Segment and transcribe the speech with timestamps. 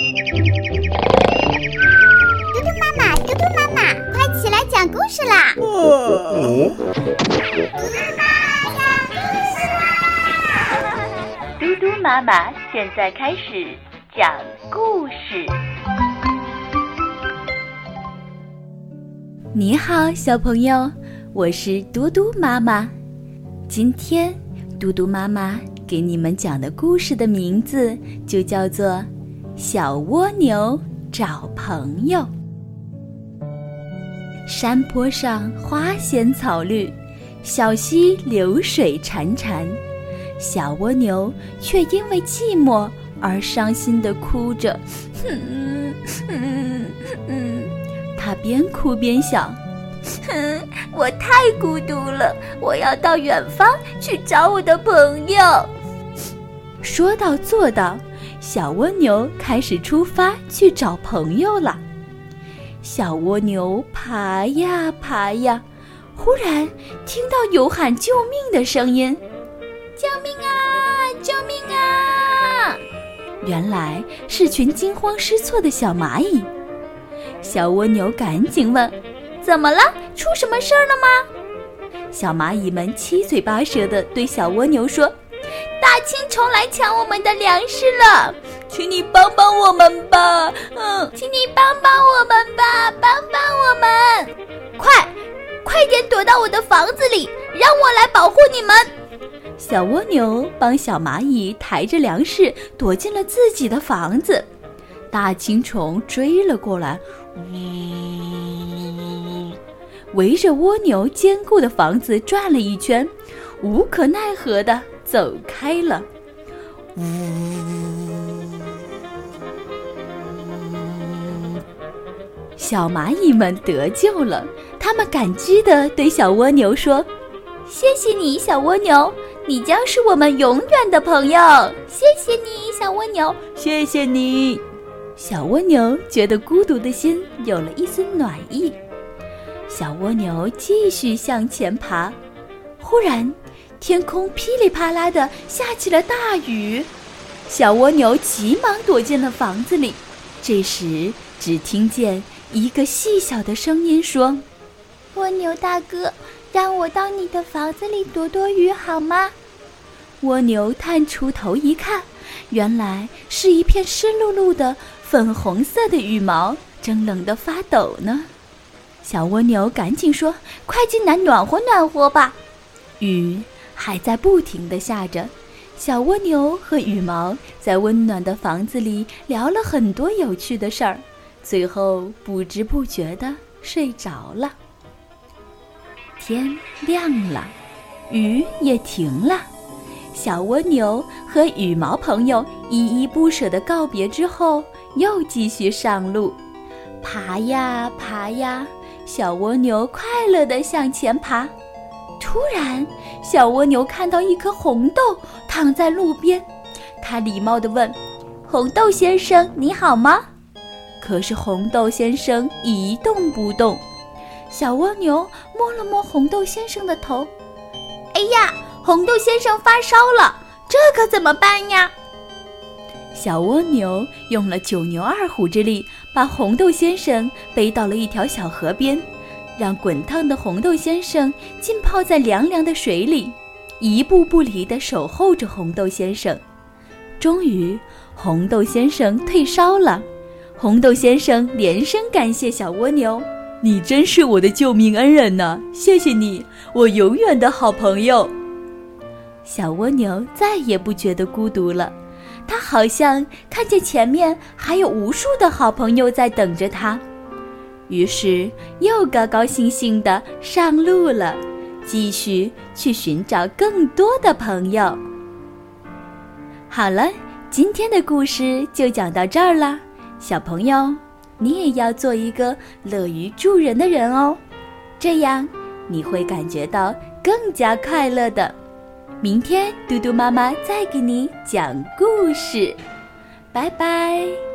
[0.00, 0.16] 嘟嘟
[2.80, 5.52] 妈妈，嘟嘟妈妈，快起来讲故事啦！
[5.54, 5.68] 嘟嘟
[7.92, 8.24] 妈妈
[8.72, 9.12] 讲故
[9.52, 9.78] 事啦！
[11.60, 13.76] 嘟嘟妈妈现在开始
[14.16, 14.32] 讲
[14.70, 15.44] 故事。
[19.52, 20.90] 你好，小朋友，
[21.34, 22.88] 我是嘟嘟妈妈。
[23.68, 24.34] 今天，
[24.78, 27.94] 嘟嘟妈妈给你们讲的故事的名字
[28.26, 28.86] 就叫做
[29.60, 30.80] 《小蜗牛
[31.12, 32.20] 找朋友》。
[34.48, 36.90] 山坡上花鲜草绿，
[37.42, 39.66] 小溪流水潺潺，
[40.38, 42.88] 小蜗牛却因为寂寞
[43.20, 44.80] 而伤心地哭着。
[45.28, 45.94] 嗯
[46.26, 46.86] 嗯
[47.28, 47.62] 嗯。
[48.16, 49.54] 他边哭边想
[50.26, 53.68] ：“哼，我太孤独了，我要到远方
[54.00, 55.38] 去找我的朋友。”
[56.80, 57.98] 说到做到，
[58.40, 61.78] 小蜗牛开始出发去找朋友了。
[62.82, 65.62] 小蜗牛爬呀爬呀，
[66.16, 66.66] 忽然
[67.04, 69.14] 听到有喊救命的声音
[69.94, 70.48] ：“救命啊！
[71.22, 72.76] 救命啊！”
[73.46, 76.42] 原来是群惊慌失措的小蚂蚁。
[77.42, 78.90] 小蜗牛赶紧问
[79.42, 79.80] ：“怎么了？
[80.16, 81.28] 出什么事儿了吗？”
[82.10, 85.12] 小蚂蚁们七嘴八舌地对小蜗牛说
[86.04, 88.34] ：“青虫来抢我们的粮食了，
[88.68, 90.52] 请你帮帮我们吧！
[90.76, 94.26] 嗯，请你帮帮我们吧，帮帮我们！
[94.78, 95.06] 快，
[95.64, 98.74] 快点躲到我的房子里，让我来保护你们！”
[99.58, 104.42] 小蜗牛帮小蚂蚁抬着粮食躲进了自己的房子，
[105.10, 106.98] 大青虫追了过来。
[107.36, 107.42] 呜，
[110.14, 113.06] 围着蜗牛坚固的房子转了一圈，
[113.62, 116.00] 无可奈何的走开了。
[116.96, 117.02] 呜，
[122.56, 124.46] 小蚂蚁们得救了，
[124.78, 127.04] 他们感激的对小蜗牛说
[127.66, 129.12] ：“谢谢你，小蜗牛，
[129.48, 131.40] 你将是我们永远的朋友。
[131.88, 134.60] 谢谢你，小蜗牛，谢谢你。”
[135.16, 138.72] 小蜗牛觉得孤独的心有了一丝暖意，
[139.68, 142.12] 小蜗牛继续向前爬。
[142.80, 143.30] 忽然，
[143.80, 146.84] 天空噼里啪啦的下起了大雨，
[147.48, 149.94] 小蜗牛急忙躲进了房子里。
[150.42, 151.10] 这时，
[151.40, 154.36] 只听见一个细小的声音说
[155.16, 156.12] ：“蜗牛大哥，
[156.52, 159.30] 让我到你的房子里躲躲雨好吗？”
[160.20, 162.02] 蜗牛探出头一看，
[162.50, 164.76] 原来是一片湿漉漉的。
[165.02, 168.26] 粉红色的羽毛正冷得发抖呢，
[169.02, 170.32] 小蜗牛赶紧说
[170.66, 172.32] ：“快进来暖和暖和吧。”
[173.00, 173.40] 雨
[173.82, 175.26] 还在不停地下着，
[175.78, 181.00] 小蜗牛和羽毛在温暖的房子里聊了很多有趣的事儿，
[181.42, 184.52] 最后不知不觉地睡着了。
[186.20, 187.42] 天亮了，
[188.12, 189.40] 雨也停了，
[190.12, 194.62] 小蜗牛和羽毛朋友依依不舍地告别之后。
[194.96, 196.34] 又继续上路，
[197.00, 198.66] 爬呀爬呀，
[199.06, 201.48] 小蜗牛快乐地向前爬。
[202.20, 202.86] 突然，
[203.22, 205.02] 小蜗牛看到一颗红豆
[205.48, 206.40] 躺在路边，
[207.02, 207.92] 它礼貌地问
[208.46, 210.20] ：“红豆先生，你好吗？”
[211.02, 213.76] 可是红豆先生一动不动。
[214.50, 215.26] 小蜗牛
[215.56, 217.26] 摸了摸红豆先生的头
[218.14, 218.52] ，“哎呀，
[218.84, 220.36] 红豆先生发烧了，
[220.68, 221.90] 这可怎么办呀？”
[223.14, 229.00] 小蜗牛用了九牛二虎之力，把红豆先生背到了一条小河边，
[229.60, 233.30] 让滚烫的红豆先生浸泡在凉凉的水里，
[233.78, 236.34] 一步不离地守候着红豆先生。
[237.18, 237.78] 终于，
[238.14, 240.02] 红豆先生退烧了。
[240.56, 243.22] 红豆先生连声感谢小蜗牛
[243.60, 245.60] ：“你真是我的救命恩人呢！
[245.74, 246.42] 谢谢你，
[246.72, 248.26] 我永远的好朋友。”
[249.44, 251.92] 小蜗牛再也不觉得孤独了。
[252.46, 256.98] 他好像看见前面还有无数的好朋友在等着他，
[257.90, 261.36] 于是又高高兴兴地上路了，
[261.84, 264.96] 继续去寻找更多的朋友。
[266.68, 267.08] 好了，
[267.50, 269.78] 今天的故事就讲到这儿了，
[270.18, 270.94] 小朋友，
[271.36, 274.36] 你也要做一个乐于助人的人哦，
[274.98, 275.46] 这样
[275.88, 278.54] 你会感觉到更加快乐的。
[279.20, 282.74] 明天，嘟嘟妈妈再给你讲故事，
[283.52, 284.49] 拜拜。